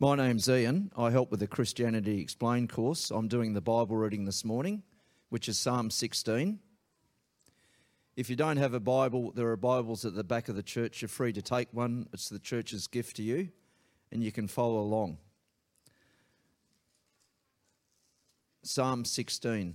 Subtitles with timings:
[0.00, 0.92] My name's Ian.
[0.96, 3.10] I help with the Christianity Explained course.
[3.10, 4.84] I'm doing the Bible reading this morning,
[5.28, 6.60] which is Psalm 16.
[8.14, 11.02] If you don't have a Bible, there are Bibles at the back of the church.
[11.02, 13.48] You're free to take one, it's the church's gift to you,
[14.12, 15.18] and you can follow along.
[18.62, 19.74] Psalm 16.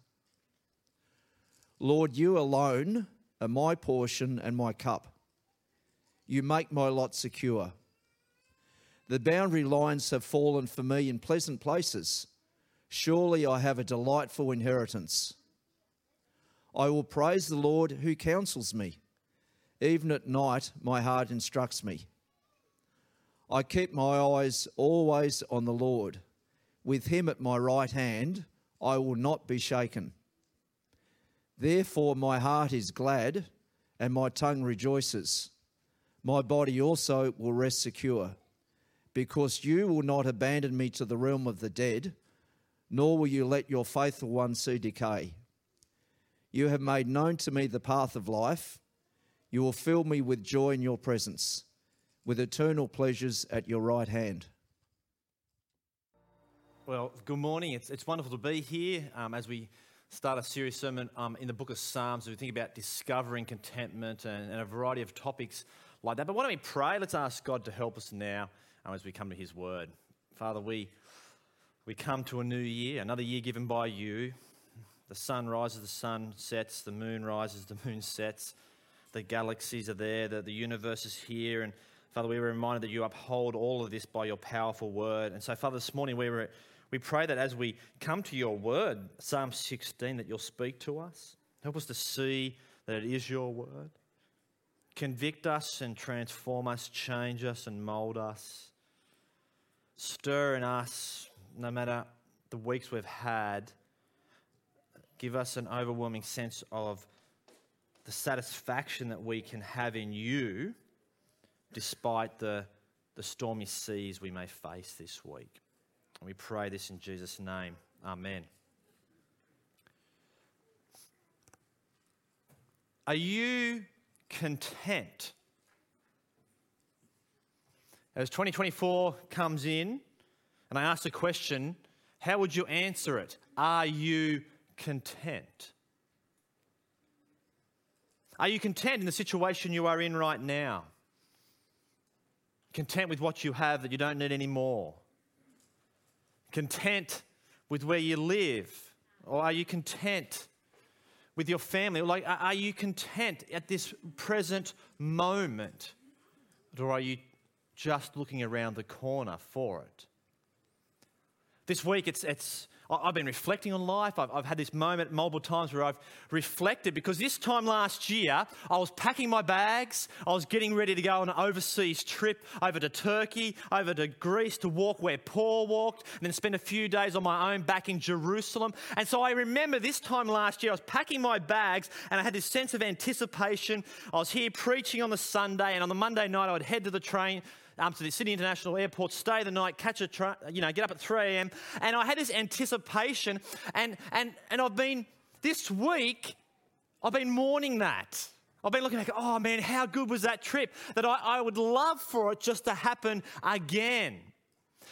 [1.83, 3.07] Lord, you alone
[3.41, 5.15] are my portion and my cup.
[6.27, 7.73] You make my lot secure.
[9.07, 12.27] The boundary lines have fallen for me in pleasant places.
[12.87, 15.33] Surely I have a delightful inheritance.
[16.75, 18.99] I will praise the Lord who counsels me.
[19.81, 22.05] Even at night, my heart instructs me.
[23.49, 26.19] I keep my eyes always on the Lord.
[26.83, 28.45] With him at my right hand,
[28.79, 30.13] I will not be shaken.
[31.57, 33.45] Therefore, my heart is glad
[33.99, 35.51] and my tongue rejoices.
[36.23, 38.35] My body also will rest secure,
[39.13, 42.13] because you will not abandon me to the realm of the dead,
[42.89, 45.33] nor will you let your faithful one see decay.
[46.51, 48.77] You have made known to me the path of life.
[49.49, 51.65] You will fill me with joy in your presence,
[52.25, 54.47] with eternal pleasures at your right hand.
[56.85, 57.73] Well, good morning.
[57.73, 59.69] It's, it's wonderful to be here um, as we
[60.13, 62.27] start a series sermon um, in the book of Psalms.
[62.27, 65.63] We think about discovering contentment and, and, a variety of topics
[66.03, 66.27] like that.
[66.27, 66.99] But why don't we pray?
[66.99, 68.49] Let's ask God to help us now
[68.85, 69.87] um, as we come to His Word.
[70.35, 70.89] Father, we,
[71.85, 74.33] we come to a new year, another year given by you.
[75.07, 78.53] The sun rises, the sun sets, the moon rises, the moon sets.
[79.13, 81.61] The galaxies are there, the, the universe is here.
[81.61, 81.71] And
[82.11, 85.31] Father, we were reminded that you uphold all of this by your powerful word.
[85.31, 86.49] And so, Father, this morning we were
[86.91, 90.99] we pray that as we come to your word, Psalm 16, that you'll speak to
[90.99, 91.37] us.
[91.63, 93.91] Help us to see that it is your word.
[94.95, 98.71] Convict us and transform us, change us and mold us.
[99.95, 102.03] Stir in us, no matter
[102.49, 103.71] the weeks we've had.
[105.17, 107.05] Give us an overwhelming sense of
[108.03, 110.73] the satisfaction that we can have in you
[111.71, 112.65] despite the,
[113.15, 115.60] the stormy seas we may face this week.
[116.21, 117.75] And we pray this in Jesus' name.
[118.05, 118.43] Amen.
[123.07, 123.83] Are you
[124.29, 125.33] content?
[128.15, 129.99] As 2024 comes in,
[130.69, 131.75] and I ask the question,
[132.19, 133.37] how would you answer it?
[133.57, 134.43] Are you
[134.77, 135.71] content?
[138.37, 140.83] Are you content in the situation you are in right now?
[142.73, 144.93] Content with what you have that you don't need any more?
[146.51, 147.23] Content
[147.69, 148.93] with where you live?
[149.25, 150.47] Or are you content
[151.35, 152.01] with your family?
[152.01, 155.93] Like, are you content at this present moment?
[156.79, 157.17] Or are you
[157.75, 160.05] just looking around the corner for it?
[161.67, 164.19] This week, it's, it's I've been reflecting on life.
[164.19, 165.95] I've, I've, had this moment multiple times where I've
[166.29, 170.09] reflected because this time last year, I was packing my bags.
[170.27, 174.07] I was getting ready to go on an overseas trip over to Turkey, over to
[174.07, 177.61] Greece to walk where Paul walked, and then spend a few days on my own
[177.61, 178.73] back in Jerusalem.
[178.97, 182.23] And so I remember this time last year, I was packing my bags and I
[182.23, 183.85] had this sense of anticipation.
[184.13, 186.83] I was here preaching on the Sunday, and on the Monday night, I would head
[186.83, 187.41] to the train
[187.77, 190.83] um, to the Sydney International Airport, stay the night, catch a train, you know, get
[190.83, 191.51] up at 3 a.m.
[191.81, 193.39] And I had this anticipation,
[193.73, 195.05] and, and, and I've been,
[195.41, 196.35] this week,
[197.03, 198.27] I've been mourning that.
[198.63, 201.57] I've been looking back, oh man, how good was that trip that I, I would
[201.57, 204.19] love for it just to happen again.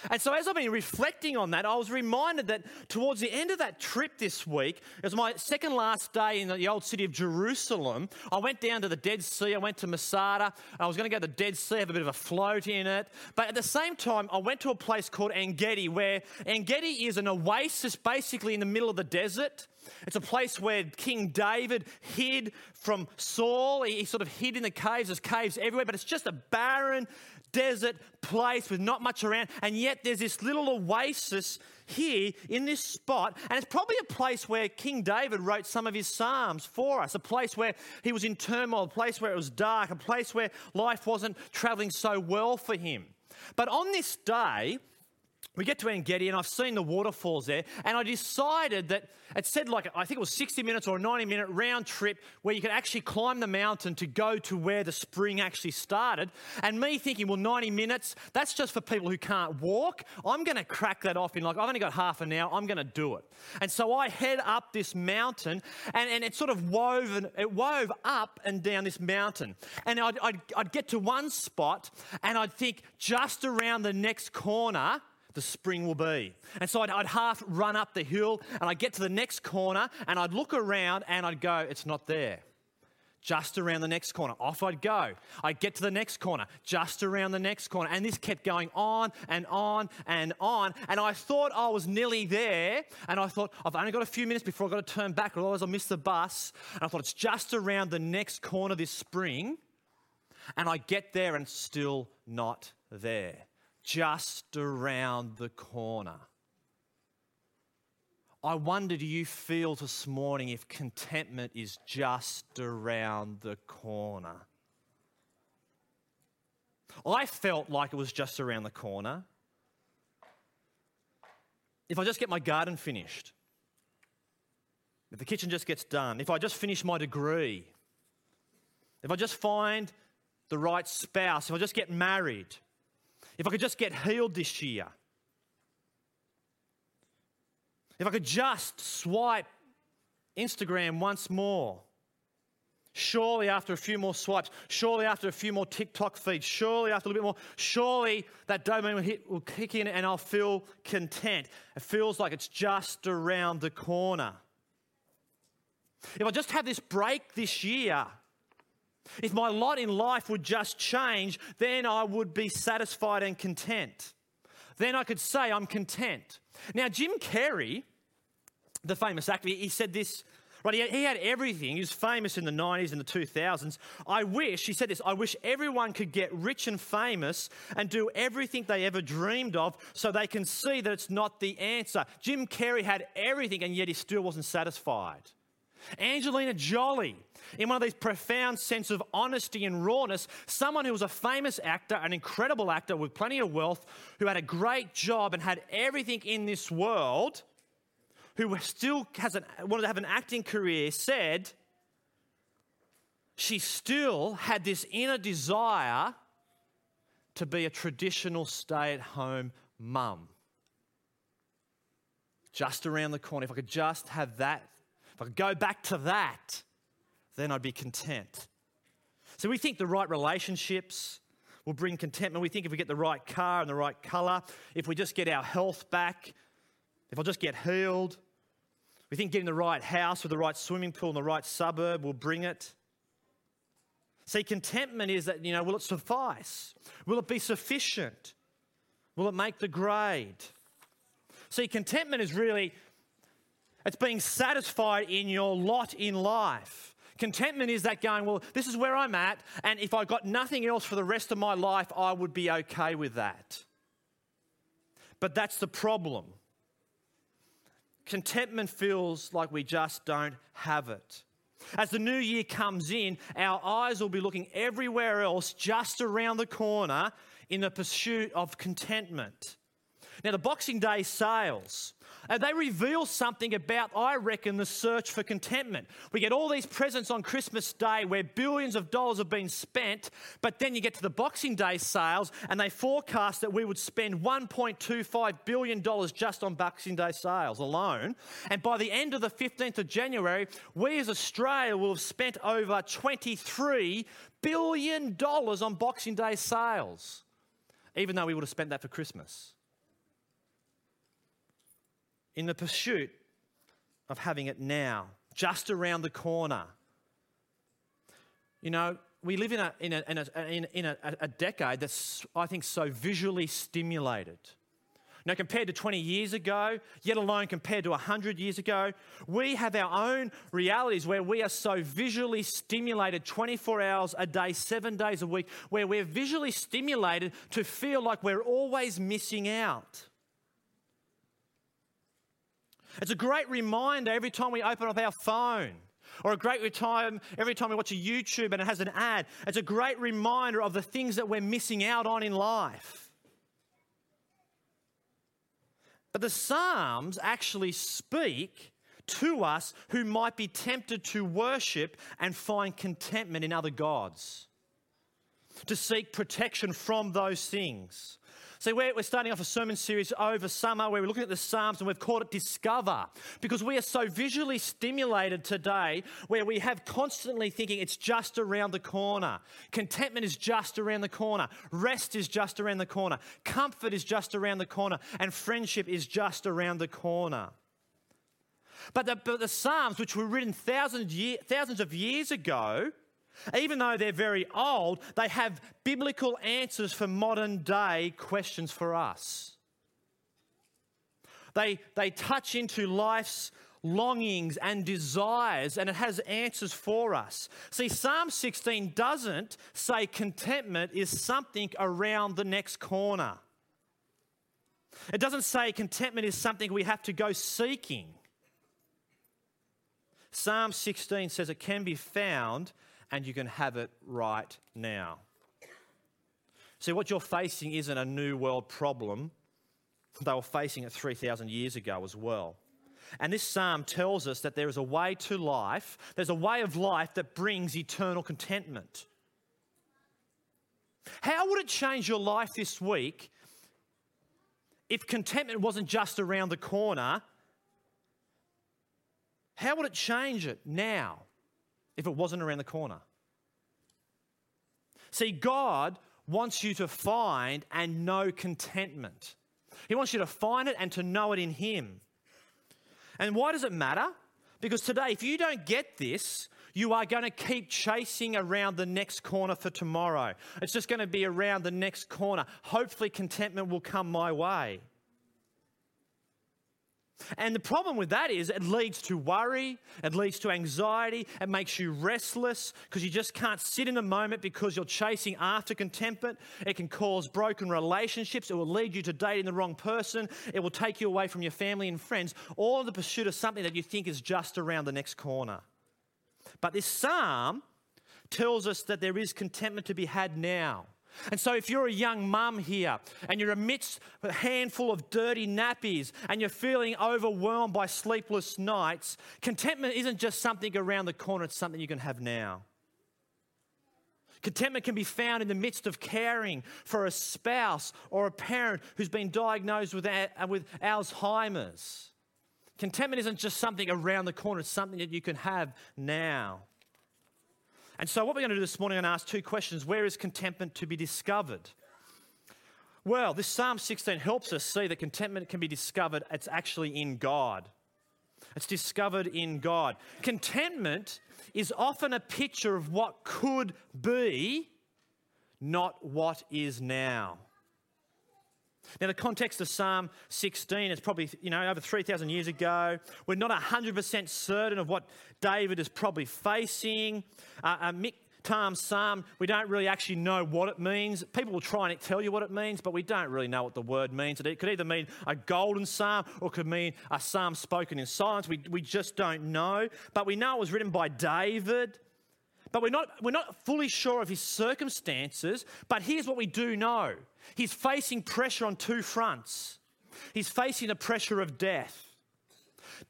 [0.10, 3.51] And so, as I've been reflecting on that, I was reminded that towards the end
[3.51, 7.04] of that trip this week, it was my second last day in the old city
[7.04, 8.10] of Jerusalem.
[8.31, 10.54] I went down to the Dead Sea, I went to Masada.
[10.80, 12.68] I was going to go to the Dead Sea, have a bit of a float
[12.68, 13.07] in it.
[13.36, 16.63] But at the same time, I went to a place called En Gedi, where En
[16.63, 19.68] Gedi is an oasis basically in the middle of the desert.
[20.06, 23.84] It's a place where King David hid from Saul.
[23.84, 25.10] He sort of hid in the caves.
[25.10, 27.07] There's caves everywhere, but it's just a barren
[27.51, 29.50] desert place with not much around.
[29.62, 33.38] And yet there's this little oasis here in this spot.
[33.50, 37.16] And it's probably a place where King David wrote some of his Psalms for us,
[37.16, 37.74] a place where
[38.04, 41.38] he was in turmoil, a place where it was dark, a place where life wasn't
[41.51, 43.06] traveling so well for him.
[43.56, 44.80] But on this day,
[45.60, 49.46] we get to Engedi and I've seen the waterfalls there, and I decided that it
[49.46, 52.56] said like I think it was 60 minutes or a 90 minute round trip where
[52.56, 56.32] you could actually climb the mountain to go to where the spring actually started.
[56.64, 60.06] And me thinking, well, 90 minutes, that's just for people who can't walk.
[60.26, 62.50] I'm going to crack that off in like I've only got half an hour.
[62.54, 63.26] I'm going to do it.
[63.60, 65.62] And so I head up this mountain,
[65.94, 69.58] and, and it sort of wove it wove up and down this mountain.
[69.86, 71.90] And I'd, I'd, I'd get to one spot,
[72.24, 75.02] and I'd think just around the next corner
[75.40, 76.36] the spring will be.
[76.60, 79.42] And so I'd, I'd, half run up the hill and I'd get to the next
[79.42, 82.40] corner and I'd look around and I'd go, it's not there.
[83.22, 84.34] Just around the next corner.
[84.38, 85.12] Off I'd go.
[85.42, 87.90] I'd get to the next corner, just around the next corner.
[87.90, 90.74] And this kept going on and on and on.
[90.90, 92.84] And I thought I was nearly there.
[93.08, 95.38] And I thought, I've only got a few minutes before I've got to turn back,
[95.38, 96.52] or otherwise I'll miss the bus.
[96.74, 99.58] And I thought, it's just around the next corner this spring.
[100.58, 103.49] And I get there and still not there
[103.90, 106.20] just around the corner.
[108.44, 114.46] I wonder do you feel this morning if contentment is just around the corner?
[117.04, 119.24] I felt like it was just around the corner.
[121.90, 123.34] If I just get my garden finished,
[125.12, 127.66] if the kitchen just gets done, if I just finish my degree,
[129.02, 129.92] if I just find
[130.50, 132.56] the right spouse, if I just get married,
[133.40, 134.86] if I could just get healed this year,
[137.98, 139.48] if I could just swipe
[140.38, 141.82] Instagram once more,
[142.92, 147.08] surely after a few more swipes, surely after a few more TikTok feeds, surely after
[147.08, 150.66] a little bit more, surely that dopamine will, hit, will kick in and I'll feel
[150.84, 151.48] content.
[151.78, 154.34] It feels like it's just around the corner.
[156.20, 158.06] If I just have this break this year,
[159.22, 164.14] if my lot in life would just change, then I would be satisfied and content.
[164.78, 166.40] Then I could say I'm content.
[166.74, 167.84] Now, Jim Carrey,
[168.84, 170.24] the famous actor, he said this,
[170.64, 170.74] right?
[170.74, 171.76] He had, everything.
[171.76, 173.78] He was famous in the 90s and the 2000s.
[174.08, 178.10] I wish, he said this, I wish everyone could get rich and famous and do
[178.16, 182.06] everything they ever dreamed of so they can see that it's not the answer.
[182.22, 185.32] Jim Carrey had everything and yet he still wasn't satisfied.
[185.98, 187.16] Angelina Jolie,
[187.58, 191.60] in one of these profound sense of honesty and rawness, someone who was a famous
[191.64, 193.86] actor, an incredible actor with plenty of wealth,
[194.20, 197.44] who had a great job and had everything in this world,
[198.36, 201.52] who still has an, wanted to have an acting career, said
[203.36, 206.14] she still had this inner desire
[207.36, 210.28] to be a traditional stay at home mum.
[212.52, 213.46] Just around the corner.
[213.46, 214.64] If I could just have that
[215.19, 216.63] if I could go back to that,
[217.36, 218.48] then I'd be content.
[219.36, 221.19] So we think the right relationships
[221.66, 222.42] will bring contentment.
[222.42, 224.42] We think if we get the right car and the right colour,
[224.75, 226.33] if we just get our health back,
[227.12, 228.18] if I just get healed,
[229.12, 232.06] we think getting the right house with the right swimming pool in the right suburb
[232.06, 232.74] will bring it.
[234.25, 236.75] See, contentment is that, you know, will it suffice?
[237.06, 238.36] Will it be sufficient?
[239.18, 240.45] Will it make the grade?
[241.50, 242.74] See, contentment is really
[243.86, 246.96] it's being satisfied in your lot in life.
[247.18, 250.66] Contentment is that going, well, this is where I'm at, and if I got nothing
[250.66, 253.64] else for the rest of my life, I would be okay with that.
[255.19, 256.26] But that's the problem.
[258.06, 261.24] Contentment feels like we just don't have it.
[261.78, 266.38] As the new year comes in, our eyes will be looking everywhere else just around
[266.38, 267.12] the corner
[267.50, 269.57] in the pursuit of contentment.
[270.24, 271.94] Now, the Boxing Day sales,
[272.30, 275.88] uh, they reveal something about, I reckon, the search for contentment.
[276.12, 280.12] We get all these presents on Christmas Day where billions of dollars have been spent,
[280.42, 283.80] but then you get to the Boxing Day sales and they forecast that we would
[283.80, 285.83] spend $1.25 billion
[286.14, 288.16] just on Boxing Day sales alone.
[288.50, 292.38] And by the end of the 15th of January, we as Australia will have spent
[292.44, 294.06] over $23
[294.42, 297.24] billion on Boxing Day sales,
[297.95, 299.54] even though we would have spent that for Christmas
[302.40, 303.10] in the pursuit
[304.08, 306.64] of having it now, just around the corner.
[308.62, 312.26] You know, we live in a, in a, in a, in a, a decade that's,
[312.34, 314.38] I think, so visually stimulated.
[315.26, 318.94] Now, compared to 20 years ago, yet alone compared to 100 years ago,
[319.28, 324.54] we have our own realities where we are so visually stimulated 24 hours a day,
[324.54, 330.06] seven days a week, where we're visually stimulated to feel like we're always missing out.
[333.02, 335.72] It's a great reminder every time we open up our phone.
[336.24, 339.26] Or a great time every time we watch a YouTube and it has an ad.
[339.48, 343.10] It's a great reminder of the things that we're missing out on in life.
[346.12, 348.74] But the Psalms actually speak
[349.08, 354.48] to us who might be tempted to worship and find contentment in other gods,
[355.66, 358.19] to seek protection from those things.
[358.61, 361.37] See, we're, we're starting off a sermon series over summer where we're looking at the
[361.37, 363.06] Psalms and we've called it Discover
[363.39, 368.71] because we are so visually stimulated today where we have constantly thinking it's just around
[368.71, 369.39] the corner.
[369.71, 371.47] Contentment is just around the corner.
[371.71, 373.18] Rest is just around the corner.
[373.45, 374.99] Comfort is just around the corner.
[375.21, 377.51] And friendship is just around the corner.
[378.94, 382.92] But the, but the Psalms, which were written thousands, year, thousands of years ago,
[383.58, 389.56] even though they're very old, they have biblical answers for modern day questions for us.
[391.54, 397.50] They, they touch into life's longings and desires, and it has answers for us.
[397.72, 403.36] See, Psalm 16 doesn't say contentment is something around the next corner.
[405.14, 408.08] It doesn't say contentment is something we have to go seeking.
[410.31, 412.72] Psalm 16 says it can be found
[413.11, 415.19] and you can have it right now.
[416.80, 419.31] See, what you're facing isn't a new world problem.
[420.21, 422.57] They were facing it 3,000 years ago as well.
[423.19, 426.61] And this psalm tells us that there is a way to life, there's a way
[426.61, 429.07] of life that brings eternal contentment.
[431.21, 433.31] How would it change your life this week
[434.89, 437.21] if contentment wasn't just around the corner?
[439.56, 441.23] How would it change it now?
[442.00, 443.00] If it wasn't around the corner.
[445.12, 449.36] See, God wants you to find and know contentment.
[449.90, 452.00] He wants you to find it and to know it in Him.
[453.20, 454.08] And why does it matter?
[454.62, 458.86] Because today, if you don't get this, you are going to keep chasing around the
[458.86, 460.36] next corner for tomorrow.
[460.62, 462.46] It's just going to be around the next corner.
[462.64, 464.80] Hopefully, contentment will come my way.
[467.38, 471.49] And the problem with that is it leads to worry, it leads to anxiety, it
[471.49, 475.76] makes you restless because you just can't sit in the moment because you're chasing after
[475.76, 476.40] contentment.
[476.66, 480.61] It can cause broken relationships, it will lead you to dating the wrong person, it
[480.61, 483.64] will take you away from your family and friends, all in the pursuit of something
[483.64, 485.59] that you think is just around the next corner.
[486.61, 487.64] But this psalm
[488.30, 490.85] tells us that there is contentment to be had now.
[491.31, 495.47] And so, if you're a young mum here and you're amidst a handful of dirty
[495.47, 501.45] nappies and you're feeling overwhelmed by sleepless nights, contentment isn't just something around the corner,
[501.45, 502.63] it's something you can have now.
[504.42, 508.81] Contentment can be found in the midst of caring for a spouse or a parent
[508.95, 510.07] who's been diagnosed with,
[510.47, 512.12] with Alzheimer's.
[512.78, 516.62] Contentment isn't just something around the corner, it's something that you can have now.
[518.00, 519.86] And so, what we're going to do this morning, I'm going to ask two questions.
[519.86, 521.70] Where is contentment to be discovered?
[523.04, 527.18] Well, this Psalm 16 helps us see that contentment can be discovered, it's actually in
[527.18, 527.68] God.
[528.56, 529.98] It's discovered in God.
[530.22, 531.20] Contentment
[531.54, 534.70] is often a picture of what could be,
[535.60, 537.38] not what is now.
[539.00, 542.98] Now, the context of Psalm 16 is probably, you know, over 3,000 years ago.
[543.28, 545.06] We're not 100% certain of what
[545.41, 547.24] David is probably facing.
[547.63, 551.24] Uh, uh, Miktam's Psalm, we don't really actually know what it means.
[551.34, 553.76] People will try and tell you what it means, but we don't really know what
[553.76, 554.39] the word means.
[554.39, 558.48] It could either mean a golden psalm or could mean a psalm spoken in silence.
[558.48, 559.88] We, we just don't know.
[560.13, 562.00] But we know it was written by David.
[562.71, 565.65] But we're not, we're not fully sure of his circumstances.
[565.88, 567.15] But here's what we do know
[567.56, 569.80] he's facing pressure on two fronts.
[570.34, 572.06] He's facing the pressure of death.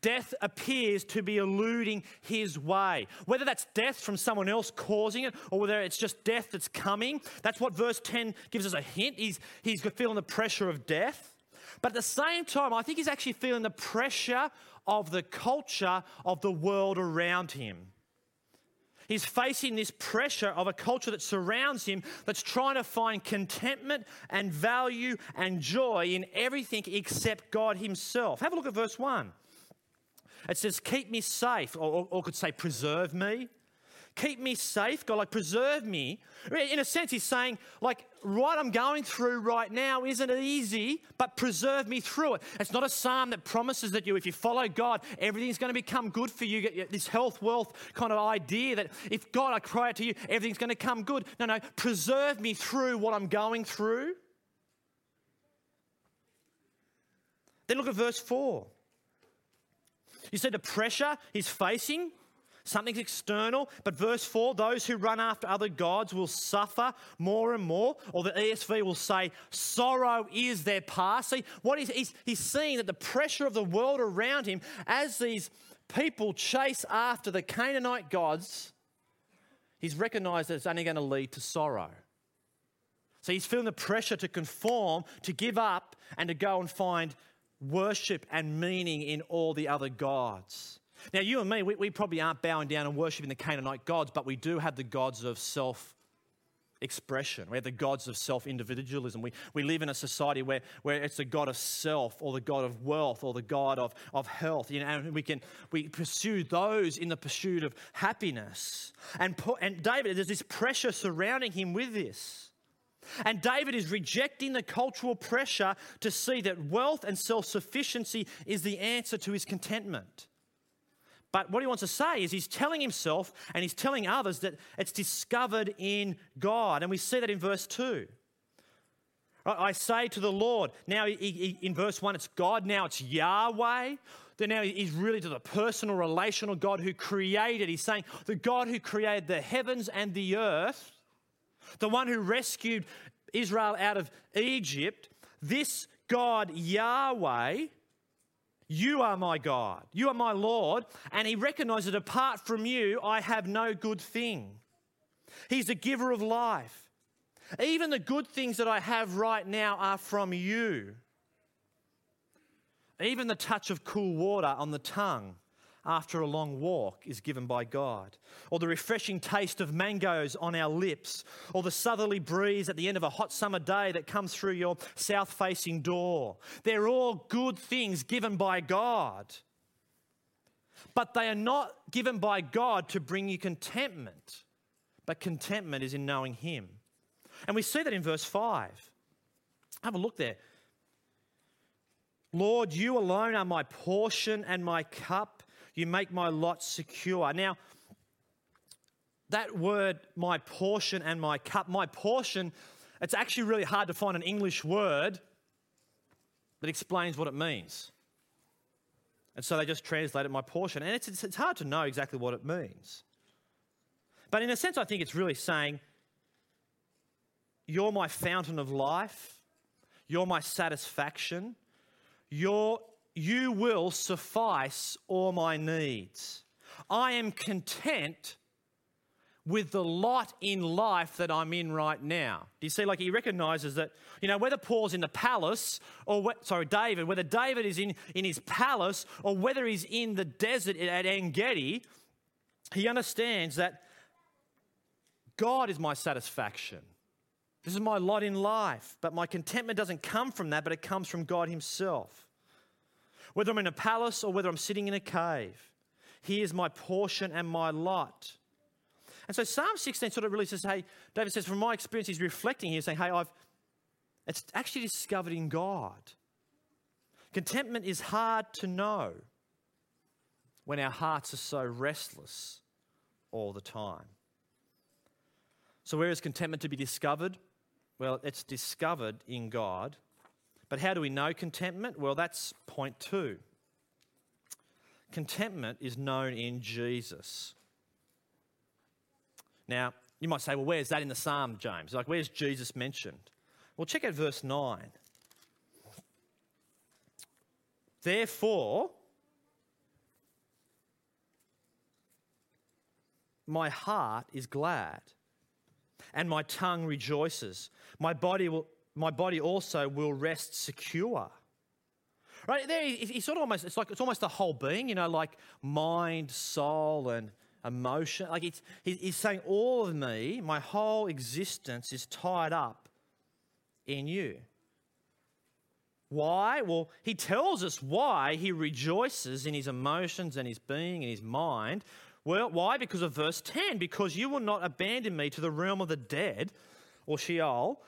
[0.02, 3.08] Death appears to be eluding his way.
[3.26, 7.22] Whether that's death from someone else causing it or whether it's just death that's coming,
[7.42, 9.18] that's what verse 10 gives us a hint.
[9.18, 11.36] He's, he's feeling the pressure of death.
[11.82, 14.50] But at the same time, I think he's actually feeling the pressure
[14.88, 17.88] of the culture of the world around him.
[19.10, 24.06] He's facing this pressure of a culture that surrounds him that's trying to find contentment
[24.30, 28.40] and value and joy in everything except God Himself.
[28.40, 29.34] Have a look at verse 1.
[30.48, 33.48] It says, Keep me safe, or, or could say, Preserve me.
[34.20, 36.20] Keep me safe, God, like preserve me.
[36.52, 41.38] In a sense, he's saying, like, what I'm going through right now isn't easy, but
[41.38, 42.42] preserve me through it.
[42.60, 45.74] It's not a psalm that promises that you, if you follow God, everything's going to
[45.74, 46.86] become good for you.
[46.90, 50.58] This health, wealth kind of idea that if God, I cry out to you, everything's
[50.58, 51.26] going to come good.
[51.40, 54.16] No, no, preserve me through what I'm going through.
[57.68, 58.66] Then look at verse 4.
[60.32, 62.12] You see the pressure he's facing,
[62.70, 63.70] something's external.
[63.84, 67.98] But verse 4 those who run after other gods will suffer more and more.
[68.14, 71.30] Or the ESV will say, sorrow is their past.
[71.30, 75.18] See, what he's, he's, he's seeing that the pressure of the world around him, as
[75.18, 75.50] these
[75.88, 78.74] people chase after the Canaanite gods,
[79.80, 81.90] he's recognized that it's only going to lead to sorrow.
[83.22, 87.14] So he's feeling the pressure to conform, to give up, and to go and find
[87.62, 90.80] worship and meaning in all the other gods.
[91.14, 94.12] Now, you and me, we, we, probably aren't bowing down and worshiping the Canaanite gods,
[94.14, 95.96] but we do have the gods of self
[96.82, 97.48] expression.
[97.50, 99.22] We have the gods of self individualism.
[99.22, 102.42] We, we live in a society where, where it's the God of self or the
[102.42, 104.72] God of wealth or the God of, of health.
[104.72, 105.42] You know, and we can
[105.72, 108.94] we pursue those in the pursuit of happiness.
[109.20, 112.50] And, and David, there's this pressure surrounding him with this.
[113.26, 118.62] And David is rejecting the cultural pressure to see that wealth and self sufficiency is
[118.62, 120.28] the answer to his contentment.
[121.32, 124.56] But what he wants to say is he's telling himself and he's telling others that
[124.78, 126.82] it's discovered in God.
[126.82, 128.08] And we see that in verse 2.
[129.46, 133.96] I say to the Lord, now in verse 1 it's God, now it's Yahweh.
[134.38, 137.70] Then now he's really to the personal, relational God who created.
[137.70, 140.92] He's saying, the God who created the heavens and the earth
[141.78, 142.86] the one who rescued
[143.34, 145.10] Israel out of Egypt,
[145.42, 147.68] this God, Yahweh,
[148.70, 153.02] you are my God, you are my Lord, and he recognized that apart from you,
[153.04, 154.52] I have no good thing.
[155.50, 156.86] He's the giver of life.
[157.60, 160.96] Even the good things that I have right now are from you.
[163.02, 165.36] Even the touch of cool water on the tongue
[165.86, 168.18] after a long walk is given by God,
[168.52, 172.88] or the refreshing taste of mangoes on our lips, or the southerly breeze at the
[172.88, 176.38] end of a hot summer day that comes through your south facing door.
[176.64, 179.34] They're all good things given by God.
[180.94, 184.44] But they are not given by God to bring you contentment,
[185.06, 186.70] but contentment is in knowing Him.
[187.48, 188.92] And we see that in verse 5.
[189.84, 190.36] Have a look there.
[192.32, 195.39] Lord, you alone are my portion and my cup.
[195.80, 197.32] You make my lot secure.
[197.32, 197.56] Now,
[199.30, 202.52] that word, my portion and my cup, my portion,
[203.02, 205.22] it's actually really hard to find an English word
[206.60, 207.92] that explains what it means.
[209.38, 210.84] And so they just translated my portion.
[210.84, 213.06] And it's, it's, it's hard to know exactly what it means.
[214.32, 215.80] But in a sense, I think it's really saying,
[217.68, 219.40] You're my fountain of life,
[220.10, 221.56] you're my satisfaction,
[222.30, 222.82] you're
[223.20, 226.44] you will suffice all my needs.
[226.90, 228.38] I am content
[229.46, 232.48] with the lot in life that I'm in right now.
[232.62, 232.86] Do you see?
[232.86, 237.06] Like he recognizes that, you know, whether Paul's in the palace or, what, sorry, David,
[237.06, 241.32] whether David is in, in his palace or whether he's in the desert at En
[241.32, 241.84] Gedi,
[242.74, 243.82] he understands that
[245.36, 246.80] God is my satisfaction.
[247.64, 248.98] This is my lot in life.
[249.02, 252.29] But my contentment doesn't come from that, but it comes from God Himself.
[253.34, 255.72] Whether I'm in a palace or whether I'm sitting in a cave,
[256.22, 258.34] He is my portion and my lot.
[259.28, 262.20] And so Psalm 16 sort of really says, hey, David says, from my experience, he's
[262.20, 263.30] reflecting here, saying, hey, I've
[264.30, 266.14] it's actually discovered in God.
[267.34, 269.14] Contentment is hard to know
[270.66, 272.62] when our hearts are so restless
[273.32, 274.06] all the time.
[275.84, 277.40] So, where is contentment to be discovered?
[277.98, 279.98] Well, it's discovered in God
[280.70, 282.00] but how do we know contentment?
[282.00, 283.38] Well, that's point two.
[285.12, 287.56] Contentment is known in Jesus.
[289.68, 291.94] Now, you might say, well, where's that in the psalm, James?
[291.94, 293.32] Like, where's Jesus mentioned?
[293.76, 294.80] Well, check out verse 9.
[298.04, 298.92] Therefore,
[303.48, 305.02] my heart is glad,
[306.14, 307.70] and my tongue rejoices.
[308.00, 311.30] My body will my body also will rest secure.
[312.48, 315.10] Right there, he's sort of almost, it's like, it's almost the whole being, you know,
[315.10, 317.32] like mind, soul, and
[317.66, 318.30] emotion.
[318.30, 322.90] Like it's, he's saying, all of me, my whole existence is tied up
[323.86, 324.38] in you.
[326.10, 326.62] Why?
[326.62, 331.22] Well, he tells us why he rejoices in his emotions and his being and his
[331.22, 331.84] mind
[332.26, 332.78] Well, why?
[332.78, 333.78] Because of verse 10.
[333.78, 336.52] Because you will not abandon me to the realm of the dead,
[337.06, 337.82] or Sheol,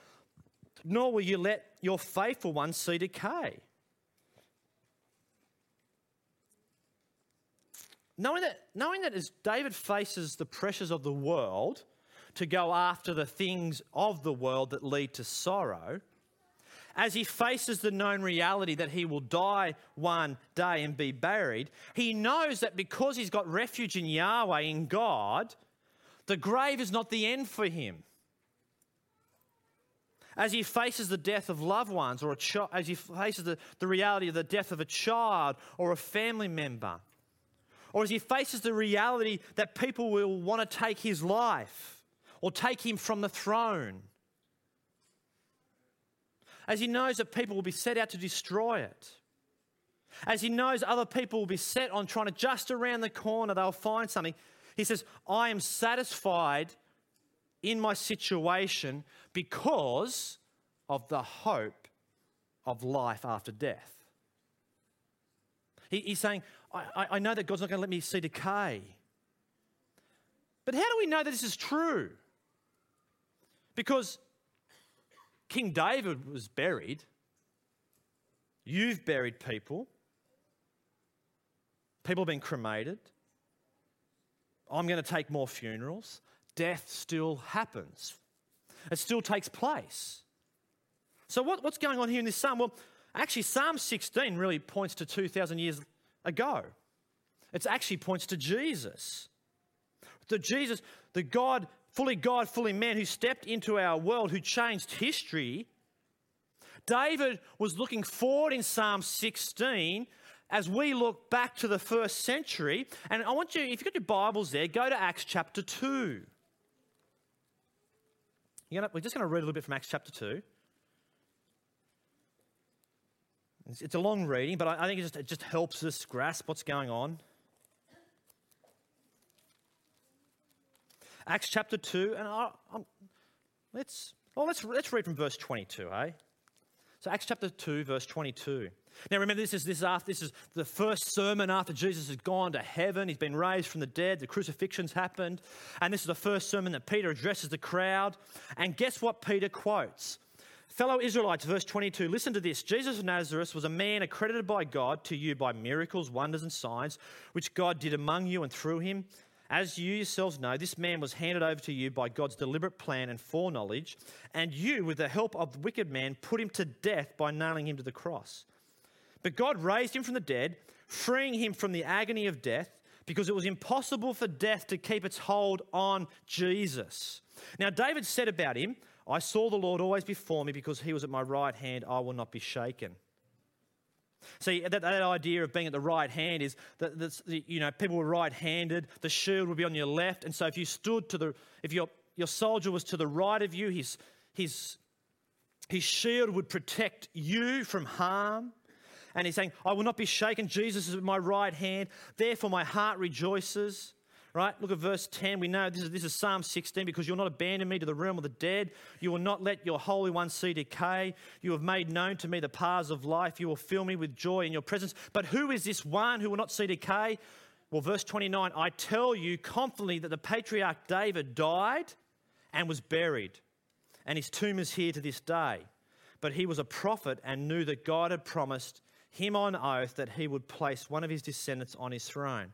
[0.84, 3.58] nor will you let your faithful ones see decay.
[8.18, 11.84] Knowing that, knowing that as David faces the pressures of the world
[12.36, 16.02] to go after the things of the world that lead to sorrow,
[16.96, 21.72] as he faces the known reality that he will die one day and be buried,
[21.94, 25.56] he knows that because he's got refuge in Yahweh, in God,
[26.28, 28.04] the grave is not the end for him.
[30.38, 33.88] As he faces the death of loved ones, or chi- as he faces the, the
[33.88, 37.00] reality of the death of a child or a family member,
[37.94, 42.02] or as he faces the reality that people will want to take his life
[42.40, 44.02] or take him from the throne.
[46.68, 49.10] As he knows that people will be set out to destroy it.
[50.26, 53.54] As he knows other people will be set on trying to just around the corner,
[53.54, 54.36] they'll find something.
[54.78, 56.74] He says, I am satisfied
[57.62, 60.38] in my situation because
[60.90, 61.88] of the hope
[62.66, 63.96] of life after death.
[65.90, 68.82] He, he's saying, I, I know that God's not going to let me see decay.
[70.66, 72.12] But how do we know that this is true?
[73.76, 74.20] Because
[75.50, 77.04] King David was buried.
[78.64, 79.88] You've buried people.
[82.04, 83.00] People have been cremated.
[84.70, 86.22] I'm going to take more funerals.
[86.56, 88.14] Death still happens,
[88.90, 90.22] it still takes place.
[91.28, 92.60] So, what, what's going on here in this psalm?
[92.60, 92.74] Well,
[93.16, 95.80] actually, Psalm 16 really points to 2,000 years
[96.26, 96.64] ago.
[97.54, 99.30] It actually points to Jesus.
[100.30, 100.82] The Jesus,
[101.14, 105.68] the God, fully God, fully man, who stepped into our world, who changed history.
[106.86, 110.08] David was looking forward in Psalm 16
[110.50, 112.88] as we look back to the first century.
[113.10, 116.22] And I want you, if you've got your Bibles there, go to Acts chapter 2.
[118.74, 120.42] Gonna, we're just going to read a little bit from Acts chapter 2.
[123.70, 126.06] It's, it's a long reading, but I, I think it just, it just helps us
[126.06, 127.20] grasp what's going on.
[131.28, 132.50] Acts chapter 2, and I,
[133.74, 136.12] let's, well, let's, let's read from verse 22, eh?
[137.02, 138.70] So, Acts chapter 2, verse 22.
[139.10, 142.18] Now, remember, this is, this, is after, this is the first sermon after Jesus has
[142.18, 143.08] gone to heaven.
[143.08, 144.20] He's been raised from the dead.
[144.20, 145.42] The crucifixion's happened.
[145.82, 148.18] And this is the first sermon that Peter addresses the crowd.
[148.56, 150.20] And guess what Peter quotes?
[150.68, 152.62] Fellow Israelites, verse 22, listen to this.
[152.62, 156.54] Jesus of Nazareth was a man accredited by God to you by miracles, wonders, and
[156.54, 157.00] signs,
[157.32, 159.06] which God did among you and through him.
[159.52, 163.10] As you yourselves know, this man was handed over to you by God's deliberate plan
[163.10, 163.98] and foreknowledge,
[164.34, 167.68] and you, with the help of the wicked man, put him to death by nailing
[167.68, 168.46] him to the cross.
[169.24, 170.56] But God raised him from the dead,
[170.88, 172.70] freeing him from the agony of death,
[173.06, 177.20] because it was impossible for death to keep its hold on Jesus.
[177.60, 181.04] Now, David said about him, I saw the Lord always before me because he was
[181.04, 182.96] at my right hand, I will not be shaken.
[184.40, 187.72] See, that, that idea of being at the right hand is that, that you know,
[187.72, 190.26] people were right handed, the shield would be on your left.
[190.26, 193.42] And so if you stood to the, if your, your soldier was to the right
[193.42, 193.98] of you, his,
[194.34, 194.78] his,
[195.70, 198.52] his shield would protect you from harm.
[199.14, 200.48] And he's saying, I will not be shaken.
[200.48, 201.90] Jesus is at my right hand.
[202.18, 203.94] Therefore, my heart rejoices
[204.34, 204.54] right?
[204.62, 205.40] Look at verse 10.
[205.40, 207.94] We know this is, this is Psalm 16 because you'll not abandon me to the
[207.94, 208.72] realm of the dead.
[209.00, 211.16] You will not let your Holy One see decay.
[211.42, 213.40] You have made known to me the paths of life.
[213.40, 214.94] You will fill me with joy in your presence.
[215.14, 217.18] But who is this one who will not see decay?
[217.72, 221.94] Well, verse 29 I tell you confidently that the patriarch David died
[222.54, 223.40] and was buried,
[224.06, 225.60] and his tomb is here to this day.
[226.20, 230.10] But he was a prophet and knew that God had promised him on oath that
[230.10, 232.54] he would place one of his descendants on his throne.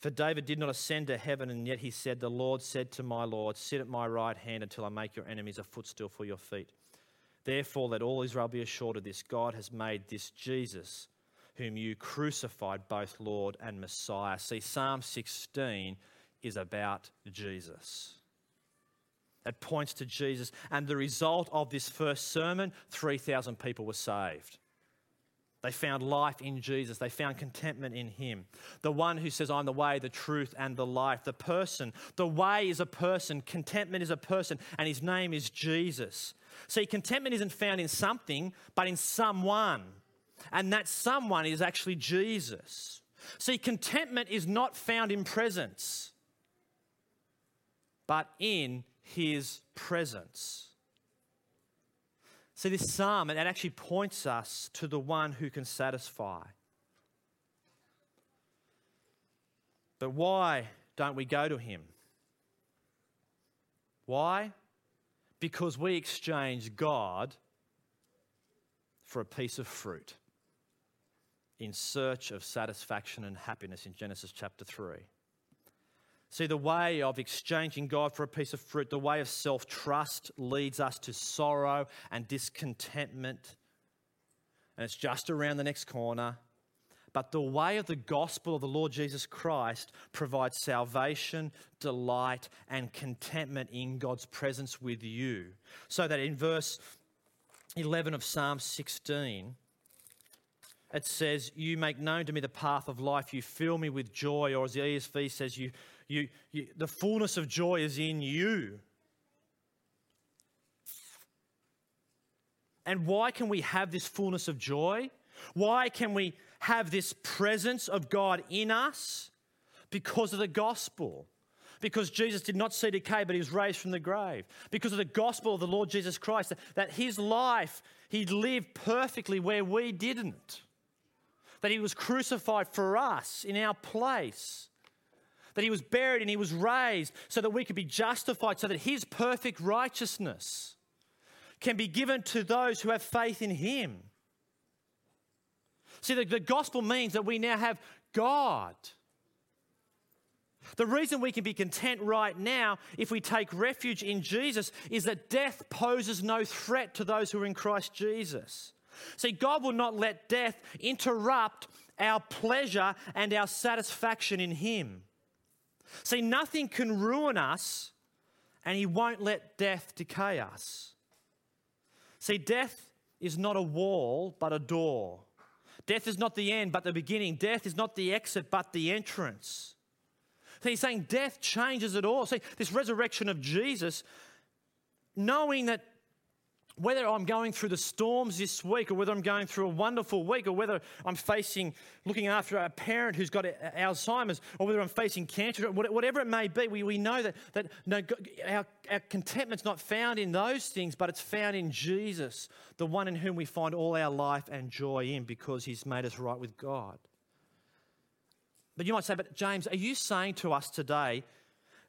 [0.00, 3.02] For David did not ascend to heaven, and yet he said, The Lord said to
[3.02, 6.24] my Lord, Sit at my right hand until I make your enemies a footstool for
[6.24, 6.70] your feet.
[7.44, 11.08] Therefore, let all Israel be assured of this God has made this Jesus,
[11.56, 14.38] whom you crucified, both Lord and Messiah.
[14.38, 15.96] See, Psalm 16
[16.42, 18.14] is about Jesus.
[19.44, 20.52] It points to Jesus.
[20.70, 24.58] And the result of this first sermon 3,000 people were saved.
[25.62, 26.98] They found life in Jesus.
[26.98, 28.46] They found contentment in Him.
[28.82, 31.24] The one who says, I'm the way, the truth, and the life.
[31.24, 31.92] The person.
[32.16, 33.40] The way is a person.
[33.40, 34.58] Contentment is a person.
[34.78, 36.34] And His name is Jesus.
[36.68, 39.82] See, contentment isn't found in something, but in someone.
[40.52, 43.00] And that someone is actually Jesus.
[43.38, 46.12] See, contentment is not found in presence,
[48.06, 50.67] but in his presence.
[52.58, 56.42] See, this psalm, it actually points us to the one who can satisfy.
[60.00, 60.66] But why
[60.96, 61.82] don't we go to him?
[64.06, 64.50] Why?
[65.38, 67.36] Because we exchange God
[69.04, 70.16] for a piece of fruit
[71.60, 74.96] in search of satisfaction and happiness in Genesis chapter 3.
[76.30, 79.66] See, the way of exchanging God for a piece of fruit, the way of self
[79.66, 83.56] trust, leads us to sorrow and discontentment.
[84.76, 86.38] And it's just around the next corner.
[87.12, 92.92] But the way of the gospel of the Lord Jesus Christ provides salvation, delight, and
[92.92, 95.46] contentment in God's presence with you.
[95.88, 96.78] So that in verse
[97.76, 99.54] 11 of Psalm 16,
[100.94, 103.34] it says, You make known to me the path of life.
[103.34, 104.54] You fill me with joy.
[104.54, 105.70] Or as the ESV says, you,
[106.08, 108.80] you, you, the fullness of joy is in you.
[112.86, 115.10] And why can we have this fullness of joy?
[115.52, 119.30] Why can we have this presence of God in us?
[119.90, 121.26] Because of the gospel.
[121.82, 124.46] Because Jesus did not see decay, but he was raised from the grave.
[124.70, 129.38] Because of the gospel of the Lord Jesus Christ, that, his life, he lived perfectly
[129.38, 130.62] where we didn't.
[131.60, 134.67] That he was crucified for us in our place
[135.54, 138.68] that he was buried and he was raised so that we could be justified, so
[138.68, 140.76] that his perfect righteousness
[141.60, 143.98] can be given to those who have faith in him.
[146.00, 147.78] See, the, the gospel means that we now have
[148.12, 148.74] God.
[150.76, 155.04] The reason we can be content right now if we take refuge in Jesus is
[155.04, 158.72] that death poses no threat to those who are in Christ Jesus.
[159.16, 165.02] See, God will not let death interrupt our pleasure and our satisfaction in Him.
[166.04, 167.92] See, nothing can ruin us,
[168.64, 170.92] and He won't let death decay us.
[172.18, 175.20] See, death is not a wall, but a door.
[175.86, 177.36] Death is not the end, but the beginning.
[177.36, 179.74] Death is not the exit, but the entrance.
[180.62, 182.26] So he's saying death changes it all.
[182.26, 184.02] See, this resurrection of Jesus,
[185.16, 185.84] knowing that
[186.80, 190.24] whether I'm going through the storms this week or whether I'm going through a wonderful
[190.24, 193.44] week or whether I'm facing looking after a parent who's got
[193.76, 197.66] Alzheimer's or whether I'm facing cancer, whatever it may be, we, we know that, that
[197.86, 198.00] no,
[198.46, 203.08] our, our contentment's not found in those things, but it's found in Jesus, the one
[203.08, 206.38] in whom we find all our life and joy in because he's made us right
[206.38, 206.98] with God.
[208.76, 211.24] But you might say, but James, are you saying to us today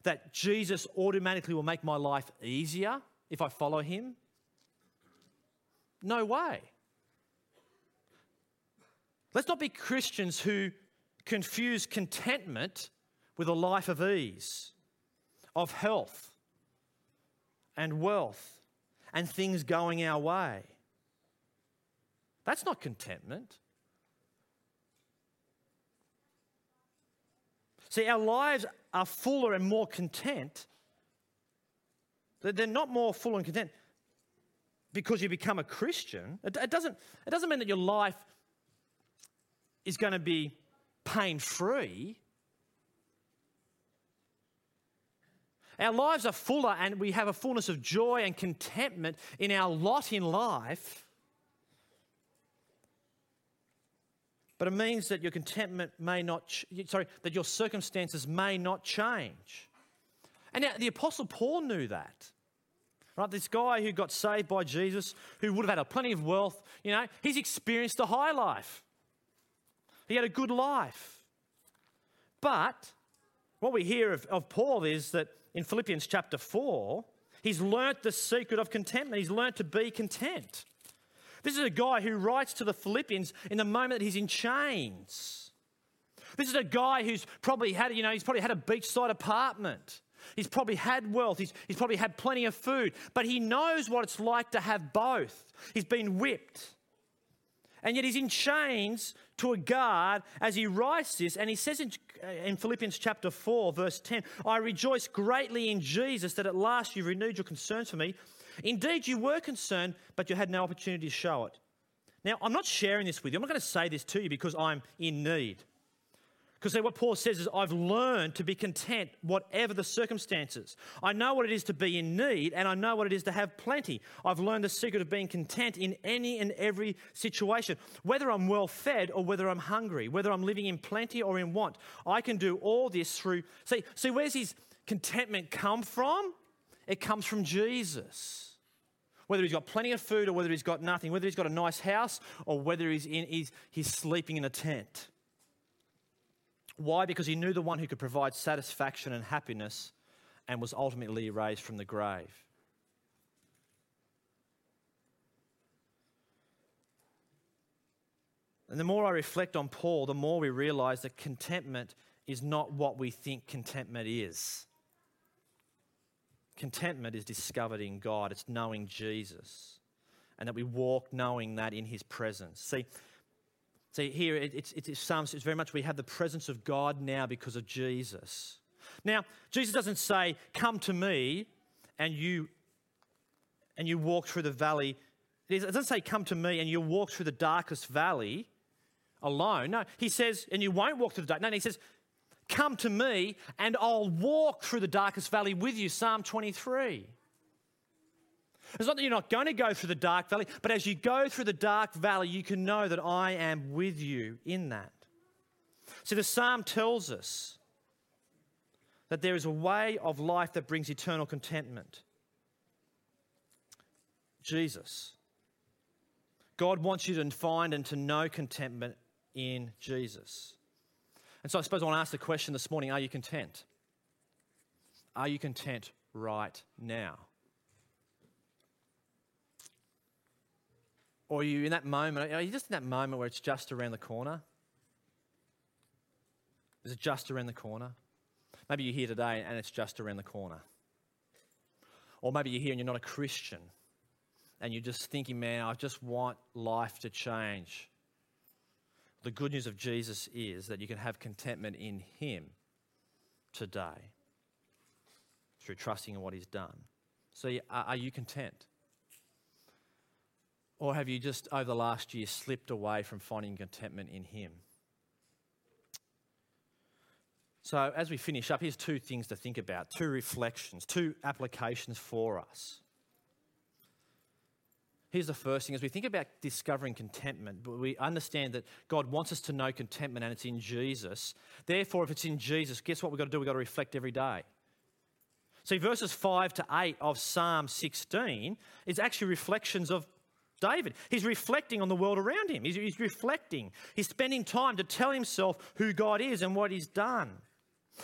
[0.04, 3.00] that Jesus automatically will make my life easier
[3.30, 4.16] if I follow him?
[6.02, 6.62] No way.
[9.34, 10.72] Let's not be Christians who
[11.26, 12.90] confuse contentment
[13.38, 14.72] with a life of ease,
[15.56, 16.32] of health
[17.78, 18.60] and wealth
[19.14, 20.64] and things going our way.
[22.46, 23.58] That's not contentment.
[27.90, 30.68] See, our lives are fuller and more content.
[32.42, 33.72] They're not more full and content
[34.94, 38.18] because you become a Christian, it, it, doesn't, it doesn't mean that your life
[39.86, 40.56] is going to be
[41.04, 42.18] pain free.
[45.80, 49.70] Our lives are fuller and we have a fullness of joy and contentment in our
[49.70, 51.06] lot in life.
[54.58, 58.84] But it means that your contentment may not, ch- sorry, that your circumstances may not
[58.84, 59.70] change.
[60.54, 62.30] And now the Apostle Paul knew that.
[63.20, 63.30] Right?
[63.30, 66.64] This guy who got saved by Jesus, who would have had a plenty of wealth,
[66.86, 68.82] you know, he's experienced a high life.
[70.08, 71.20] He had a good life.
[72.40, 72.94] But
[73.60, 77.04] what we hear of, of Paul is that in Philippians chapter 4,
[77.42, 79.20] he's learnt the secret of contentment.
[79.20, 80.64] He's learnt to be content.
[81.44, 84.28] This is a guy who writes to the Philippians in the moment that he's in
[84.28, 85.52] chains.
[86.38, 90.00] This is a guy who's probably had, you know, he's probably had a beachside apartment.
[90.36, 91.38] He's probably had wealth.
[91.38, 92.94] He's, he's probably had plenty of food.
[93.14, 95.46] But he knows what it's like to have both.
[95.74, 96.70] He's been whipped.
[97.84, 101.38] And yet he's in chains to a guard as he writes this.
[101.38, 101.92] And he says in,
[102.46, 107.06] in Philippians chapter 4, verse 10, I rejoice greatly in Jesus that at last you've
[107.06, 108.16] renewed your concerns for me.
[108.64, 111.58] Indeed, you were concerned, but you had no opportunity to show it.
[112.26, 113.38] Now, I'm not sharing this with you.
[113.38, 115.64] I'm not going to say this to you because I'm in need.
[116.60, 120.76] Because what Paul says is, I've learned to be content whatever the circumstances.
[121.02, 123.24] I know what it is to be in need, and I know what it is
[123.24, 124.02] to have plenty.
[124.26, 127.78] I've learned the secret of being content in any and every situation.
[128.04, 131.54] Whether I'm well fed or whether I'm hungry, whether I'm living in plenty or in
[131.54, 133.44] want, I can do all this through.
[133.64, 134.54] See, see where's his
[134.86, 136.34] contentment come from?
[136.88, 138.58] It comes from Jesus.
[139.28, 141.50] Whether he's got plenty of food or whether he's got nothing, whether he's got a
[141.50, 145.08] nice house or whether he's, in, he's, he's sleeping in a tent.
[146.80, 147.06] Why?
[147.06, 149.92] Because he knew the one who could provide satisfaction and happiness
[150.48, 152.32] and was ultimately raised from the grave.
[158.70, 161.96] And the more I reflect on Paul, the more we realize that contentment
[162.28, 164.66] is not what we think contentment is.
[166.56, 169.80] Contentment is discovered in God, it's knowing Jesus,
[170.38, 172.62] and that we walk knowing that in his presence.
[172.62, 172.86] See,
[173.92, 177.02] See, here it, it's, it's Psalms, it's very much we have the presence of God
[177.02, 178.58] now because of Jesus.
[179.04, 181.48] Now, Jesus doesn't say, Come to me
[181.98, 182.50] and you
[183.78, 184.98] and you walk through the valley.
[185.48, 188.48] It doesn't say, Come to me and you walk through the darkest valley
[189.22, 189.72] alone.
[189.72, 191.42] No, he says, and you won't walk through the dark.
[191.42, 191.80] No, he says,
[192.48, 195.90] Come to me and I'll walk through the darkest valley with you.
[195.90, 197.08] Psalm 23.
[198.76, 200.96] It's not that you're not going to go through the dark valley, but as you
[200.96, 204.92] go through the dark valley, you can know that I am with you in that.
[206.04, 207.58] See, the psalm tells us
[209.10, 212.04] that there is a way of life that brings eternal contentment.
[214.44, 215.14] Jesus.
[216.58, 218.96] God wants you to find and to know contentment
[219.34, 220.54] in Jesus.
[221.44, 223.64] And so I suppose I want to ask the question this morning are you content?
[225.16, 227.18] Are you content right now?
[231.30, 233.92] Or you in that moment, are you just in that moment where it's just around
[233.92, 234.42] the corner?
[236.84, 237.92] Is it just around the corner?
[238.70, 240.64] Maybe you're here today and it's just around the corner.
[242.22, 243.60] Or maybe you're here and you're not a Christian
[244.60, 247.90] and you're just thinking, man, I just want life to change.
[249.24, 252.46] The good news of Jesus is that you can have contentment in Him
[253.54, 254.12] today
[255.62, 256.76] through trusting in what He's done.
[257.34, 258.66] So, are you content?
[260.80, 264.52] Or have you just, over the last year, slipped away from finding contentment in Him?
[267.62, 271.98] So, as we finish up, here's two things to think about two reflections, two applications
[271.98, 272.80] for us.
[275.12, 279.32] Here's the first thing as we think about discovering contentment, we understand that God wants
[279.32, 281.34] us to know contentment and it's in Jesus.
[281.66, 283.40] Therefore, if it's in Jesus, guess what we've got to do?
[283.40, 284.44] We've got to reflect every day.
[285.64, 290.08] See, verses 5 to 8 of Psalm 16 is actually reflections of
[290.60, 290.94] David.
[291.10, 292.64] He's reflecting on the world around him.
[292.64, 293.72] He's, he's, reflecting.
[293.96, 297.32] He's spending time to tell himself who God is and what he's done.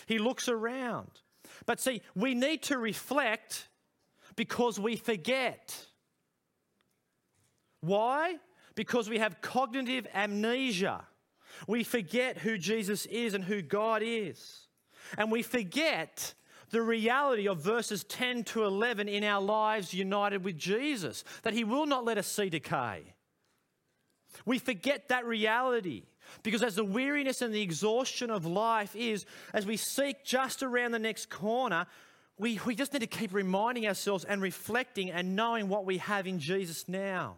[0.05, 1.09] He looks around.
[1.65, 3.69] But see, we need to reflect
[4.35, 5.85] because we forget.
[7.81, 8.35] Why?
[8.75, 11.05] Because we have cognitive amnesia.
[11.67, 14.67] We forget who Jesus is and who God is.
[15.17, 16.33] And we forget
[16.69, 21.63] the reality of verses 10 to 11 in our lives united with Jesus, that He
[21.63, 23.03] will not let us see decay.
[24.45, 26.03] We forget that reality
[26.43, 30.91] because, as the weariness and the exhaustion of life is, as we seek just around
[30.91, 31.85] the next corner,
[32.37, 36.27] we, we just need to keep reminding ourselves and reflecting and knowing what we have
[36.27, 37.37] in Jesus now.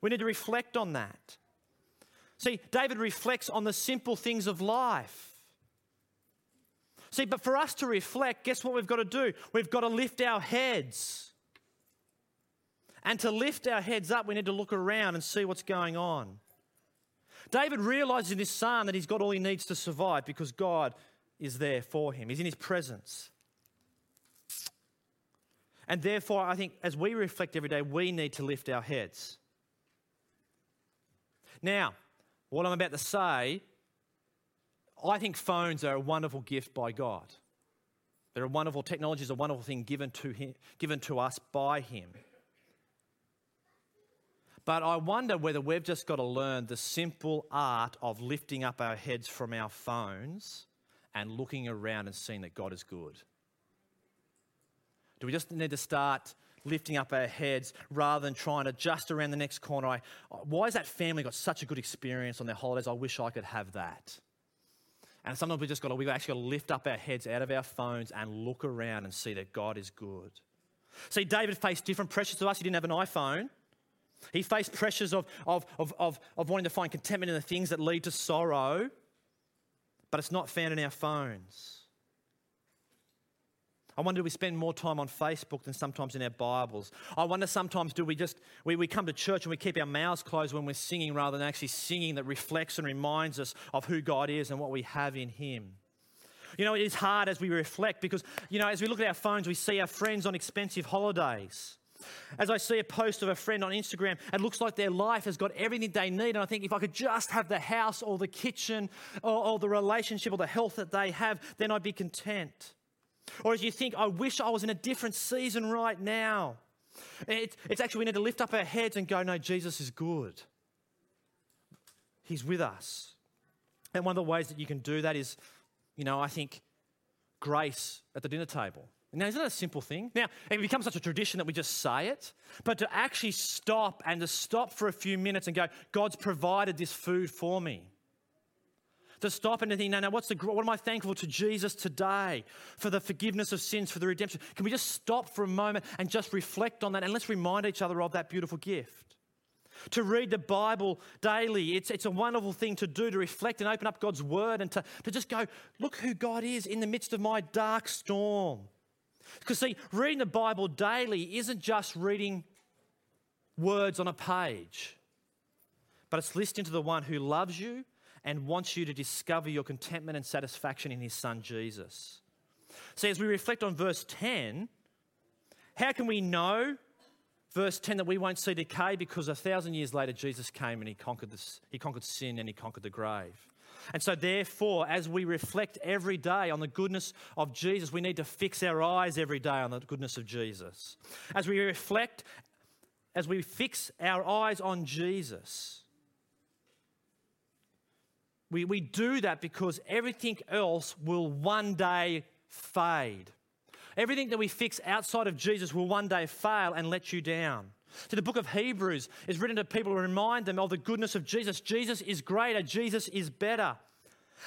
[0.00, 1.36] We need to reflect on that.
[2.38, 5.27] See, David reflects on the simple things of life.
[7.10, 9.32] See, but for us to reflect, guess what we've got to do?
[9.52, 11.30] We've got to lift our heads.
[13.04, 15.96] And to lift our heads up, we need to look around and see what's going
[15.96, 16.38] on.
[17.50, 20.94] David realizes in this psalm that he's got all he needs to survive because God
[21.38, 23.30] is there for him, he's in his presence.
[25.86, 29.38] And therefore, I think as we reflect every day, we need to lift our heads.
[31.62, 31.94] Now,
[32.50, 33.62] what I'm about to say
[35.04, 37.32] I think phones are a wonderful gift by God.
[38.34, 41.80] They're a wonderful technology, is a wonderful thing given to him, given to us by
[41.80, 42.10] Him.
[44.64, 48.80] But I wonder whether we've just got to learn the simple art of lifting up
[48.80, 50.66] our heads from our phones
[51.14, 53.16] and looking around and seeing that God is good.
[55.20, 56.34] Do we just need to start
[56.64, 59.88] lifting up our heads rather than trying to just around the next corner?
[59.88, 60.02] I,
[60.44, 62.86] why has that family got such a good experience on their holidays?
[62.86, 64.20] I wish I could have that.
[65.24, 67.42] And sometimes we just got to, we've actually got to lift up our heads out
[67.42, 70.30] of our phones and look around and see that God is good.
[71.10, 72.58] See, David faced different pressures to us.
[72.58, 73.50] He didn't have an iPhone.
[74.32, 77.70] He faced pressures of, of, of, of, of wanting to find contentment in the things
[77.70, 78.90] that lead to sorrow.
[80.10, 81.77] but it's not found in our phones.
[83.98, 86.92] I wonder do we spend more time on Facebook than sometimes in our Bibles?
[87.16, 89.86] I wonder sometimes do we just, we, we come to church and we keep our
[89.86, 93.86] mouths closed when we're singing rather than actually singing that reflects and reminds us of
[93.86, 95.72] who God is and what we have in Him.
[96.56, 99.06] You know, it is hard as we reflect because, you know, as we look at
[99.08, 101.76] our phones, we see our friends on expensive holidays.
[102.38, 105.24] As I see a post of a friend on Instagram, it looks like their life
[105.24, 106.36] has got everything they need.
[106.36, 108.90] And I think if I could just have the house or the kitchen
[109.24, 112.74] or, or the relationship or the health that they have, then I'd be content.
[113.44, 116.56] Or as you think, I wish I was in a different season right now.
[117.26, 119.90] It, it's actually, we need to lift up our heads and go, no, Jesus is
[119.90, 120.42] good.
[122.22, 123.14] He's with us.
[123.94, 125.36] And one of the ways that you can do that is,
[125.96, 126.60] you know, I think
[127.40, 128.88] grace at the dinner table.
[129.12, 130.10] Now, isn't that a simple thing?
[130.14, 134.02] Now, it becomes such a tradition that we just say it, but to actually stop
[134.04, 137.84] and to stop for a few minutes and go, God's provided this food for me
[139.20, 141.74] to stop and to think, no, no, what's the, what am I thankful to Jesus
[141.74, 142.44] today
[142.76, 144.40] for the forgiveness of sins, for the redemption?
[144.54, 147.66] Can we just stop for a moment and just reflect on that and let's remind
[147.66, 149.16] each other of that beautiful gift?
[149.90, 153.68] To read the Bible daily, it's, it's a wonderful thing to do to reflect and
[153.68, 155.46] open up God's Word and to, to just go,
[155.78, 158.60] look who God is in the midst of my dark storm.
[159.40, 162.44] Because, see, reading the Bible daily isn't just reading
[163.56, 164.96] words on a page,
[166.10, 167.84] but it's listening to the one who loves you
[168.24, 172.20] and wants you to discover your contentment and satisfaction in his son Jesus.
[172.94, 174.68] See, as we reflect on verse 10,
[175.76, 176.76] how can we know,
[177.52, 178.96] verse 10, that we won't see decay?
[178.96, 182.48] Because a thousand years later, Jesus came and he conquered, this, he conquered sin and
[182.48, 183.34] he conquered the grave.
[183.92, 188.16] And so, therefore, as we reflect every day on the goodness of Jesus, we need
[188.16, 190.96] to fix our eyes every day on the goodness of Jesus.
[191.34, 192.24] As we reflect,
[193.14, 195.82] as we fix our eyes on Jesus,
[198.50, 203.30] we, we do that because everything else will one day fade.
[203.96, 207.70] Everything that we fix outside of Jesus will one day fail and let you down.
[208.08, 211.14] So the book of Hebrews is written to people to remind them of the goodness
[211.14, 211.60] of Jesus.
[211.60, 213.76] Jesus is greater, Jesus is better.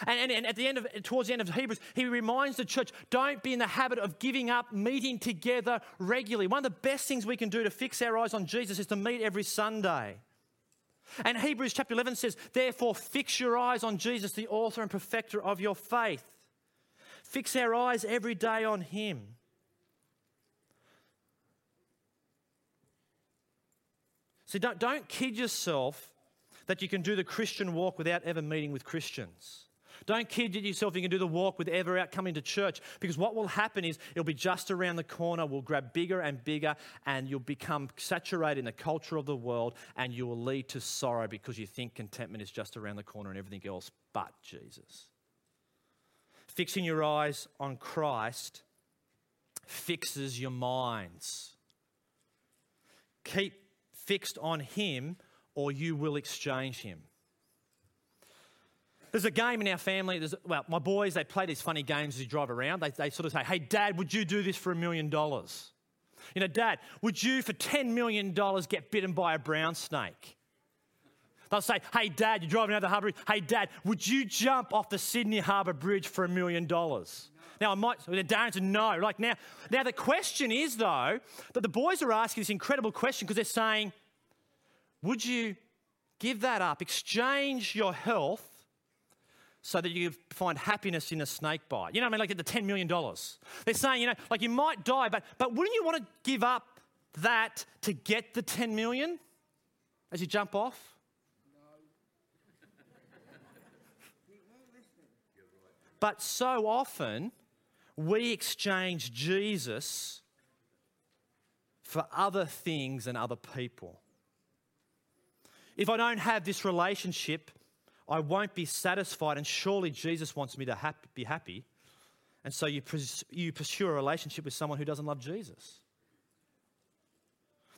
[0.08, 2.64] And, and, and, at the end of towards the end of Hebrews, he reminds the
[2.64, 6.48] church, don't be in the habit of giving up meeting together regularly.
[6.48, 8.88] One of the best things we can do to fix our eyes on Jesus is
[8.88, 10.16] to meet every Sunday.
[11.26, 15.42] And Hebrews chapter 11 says, Therefore, fix your eyes on Jesus, the author and perfecter
[15.42, 16.24] of your faith.
[17.24, 19.22] Fix our eyes every day on Him.
[24.46, 26.12] See, don't, don't kid yourself
[26.66, 29.66] that you can do the Christian walk without ever meeting with Christians.
[30.06, 33.18] Don't kid yourself you can do the walk with ever out coming to church because
[33.18, 36.76] what will happen is it'll be just around the corner, We'll grab bigger and bigger,
[37.06, 40.82] and you'll become saturated in the culture of the world and you will lead to
[40.82, 45.08] sorrow because you think contentment is just around the corner and everything else but Jesus.
[46.48, 48.64] Fixing your eyes on Christ
[49.66, 51.54] fixes your minds.
[53.24, 53.54] Keep
[53.94, 55.18] fixed on Him
[55.56, 57.04] or you will exchange Him.
[59.12, 60.20] There's a game in our family.
[60.20, 62.82] There's, well, my boys, they play these funny games as you drive around.
[62.82, 65.72] They, they sort of say, hey, Dad, would you do this for a million dollars?
[66.34, 70.38] You know, Dad, would you for $10 million get bitten by a brown snake?
[71.50, 73.12] They'll say, hey, Dad, you're driving out the harbour.
[73.28, 77.30] Hey, Dad, would you jump off the Sydney Harbour Bridge for a million dollars?
[77.60, 78.98] Now, I might, Darren said no.
[78.98, 79.34] Like now,
[79.70, 81.20] now, the question is, though,
[81.54, 83.92] that the boys are asking this incredible question because they're saying,
[85.04, 85.56] would you
[86.20, 88.51] give that up, exchange your health
[89.62, 91.94] so that you find happiness in a snake bite.
[91.94, 92.20] You know what I mean?
[92.20, 92.88] Like at the $10 million.
[92.88, 96.44] They're saying, you know, like you might die, but, but wouldn't you want to give
[96.44, 96.80] up
[97.20, 99.20] that to get the 10 million
[100.12, 100.96] as you jump off?
[106.00, 107.32] but so often
[107.96, 110.22] we exchange Jesus
[111.84, 114.02] for other things and other people.
[115.78, 117.52] If I don't have this relationship,
[118.12, 120.78] I won't be satisfied, and surely Jesus wants me to
[121.14, 121.66] be happy.
[122.44, 125.80] And so you, pres- you pursue a relationship with someone who doesn't love Jesus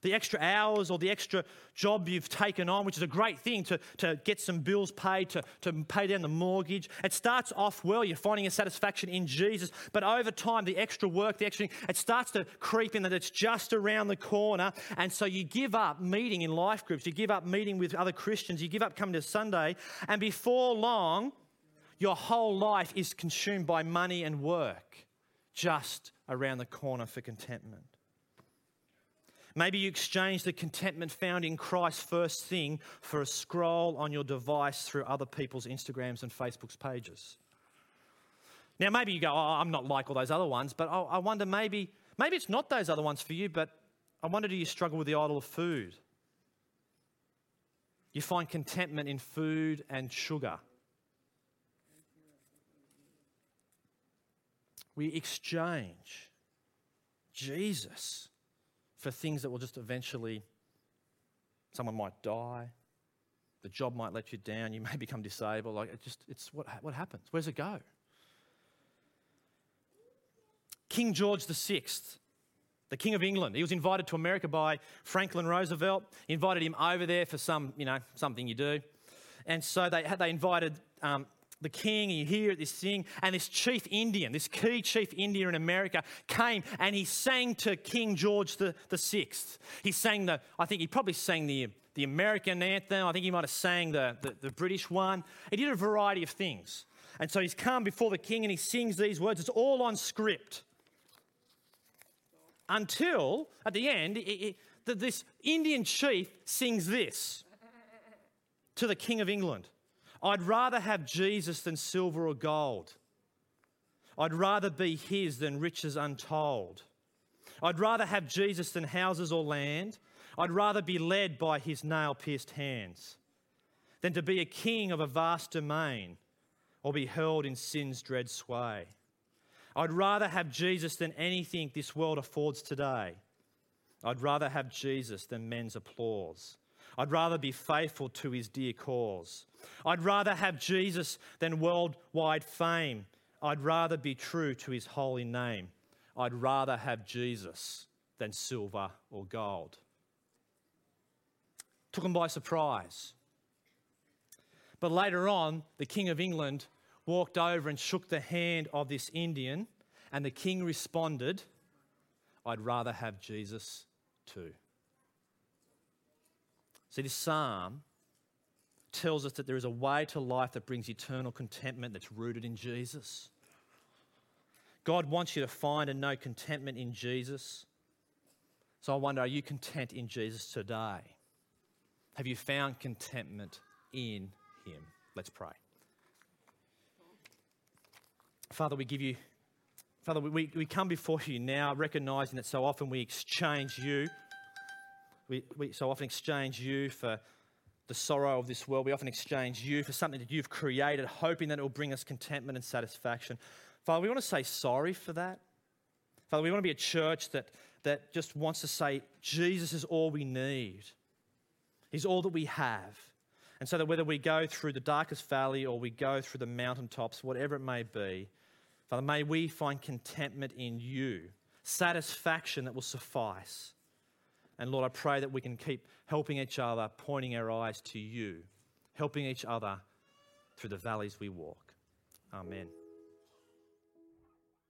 [0.04, 1.44] the extra hours or the extra
[1.74, 5.30] job you've taken on, which is a great thing to, to get some bills paid,
[5.30, 6.90] to, to pay down the mortgage.
[7.04, 11.10] It starts off well, you're finding a satisfaction in Jesus, but over time, the extra
[11.10, 14.72] work, the extra, it starts to creep in that it's just around the corner.
[14.98, 18.12] And so you give up meeting in life groups, you give up meeting with other
[18.12, 19.76] Christians, you give up coming to Sunday,
[20.08, 21.32] and before long,
[22.00, 25.08] your whole life is consumed by money and work
[25.54, 27.93] just around the corner for contentment.
[29.56, 34.24] Maybe you exchange the contentment found in Christ first thing for a scroll on your
[34.24, 37.38] device through other people's Instagrams and Facebook's pages.
[38.80, 41.18] Now, maybe you go, oh, I'm not like all those other ones, but I, I
[41.20, 43.70] wonder maybe, maybe it's not those other ones for you, but
[44.24, 45.96] I wonder do you struggle with the idol of food?
[48.14, 50.58] You find contentment in food and sugar.
[54.96, 56.32] We exchange
[57.34, 58.30] Jesus
[59.04, 60.44] for things that will just eventually,
[61.74, 62.70] someone might die,
[63.62, 65.76] the job might let you down, you may become disabled.
[65.76, 67.28] Like it just, it's what, what happens?
[67.30, 67.80] Where's it go?
[70.88, 71.84] King George VI,
[72.90, 76.04] the King of England, he was invited to America by Franklin Roosevelt.
[76.28, 78.80] He invited him over there for some, you know, something you do.
[79.46, 81.26] And so they, they invited um,
[81.64, 85.50] the king, and you hear this thing, and this chief Indian, this key chief Indian
[85.50, 89.58] in America, came and he sang to King George the, the Sixth.
[89.82, 93.08] He sang the, I think he probably sang the, the American anthem.
[93.08, 95.24] I think he might have sang the, the, the British one.
[95.50, 96.86] He did a variety of things.
[97.20, 99.40] And so he's come before the king and he sings these words.
[99.40, 100.64] It's all on script.
[102.70, 104.56] Until at the end, it, it,
[104.86, 107.44] this Indian chief sings this
[108.76, 109.70] to the King of England.
[110.24, 112.94] I'd rather have Jesus than silver or gold.
[114.18, 116.84] I'd rather be his than riches untold.
[117.62, 120.00] I'd rather have Jesus than houses or land.
[120.38, 123.18] I'd rather be led by his nail pierced hands
[124.02, 126.18] than to be a king of a vast domain
[126.84, 128.86] or be held in sin's dread sway.
[129.76, 133.16] I'd rather have Jesus than anything this world affords today.
[134.04, 136.58] I'd rather have Jesus than men's applause.
[136.98, 139.46] I'd rather be faithful to his dear cause.
[139.86, 143.06] I'd rather have Jesus than worldwide fame.
[143.42, 145.70] I'd rather be true to his holy name.
[146.16, 147.88] I'd rather have Jesus
[148.20, 149.80] than silver or gold.
[151.92, 153.14] Took him by surprise.
[154.80, 156.66] But later on, the King of England
[157.06, 159.68] walked over and shook the hand of this Indian,
[160.12, 161.44] and the king responded,
[162.46, 163.86] I'd rather have Jesus
[164.26, 164.52] too.
[166.94, 167.82] See, this psalm
[168.92, 172.46] tells us that there is a way to life that brings eternal contentment that's rooted
[172.46, 173.30] in Jesus.
[174.84, 177.66] God wants you to find and know contentment in Jesus.
[178.82, 181.00] So I wonder are you content in Jesus today?
[182.14, 183.60] Have you found contentment
[183.92, 184.30] in
[184.64, 184.84] Him?
[185.16, 185.50] Let's pray.
[188.52, 189.16] Father, we give you,
[190.04, 194.10] Father, we, we come before you now recognizing that so often we exchange you
[195.34, 197.20] we, we so often exchange you for
[197.88, 198.86] the sorrow of this world.
[198.86, 202.04] We often exchange you for something that you've created, hoping that it will bring us
[202.04, 203.40] contentment and satisfaction.
[203.84, 205.40] Father, we want to say sorry for that.
[206.30, 207.50] Father, we want to be a church that,
[207.82, 210.84] that just wants to say, Jesus is all we need,
[211.92, 212.96] He's all that we have.
[213.60, 216.46] And so that whether we go through the darkest valley or we go through the
[216.46, 218.28] mountaintops, whatever it may be,
[218.90, 221.30] Father, may we find contentment in you,
[221.64, 223.74] satisfaction that will suffice.
[224.60, 228.00] And Lord, I pray that we can keep helping each other, pointing our eyes to
[228.00, 228.44] you,
[228.94, 229.80] helping each other
[230.56, 231.74] through the valleys we walk.
[232.34, 232.68] Amen.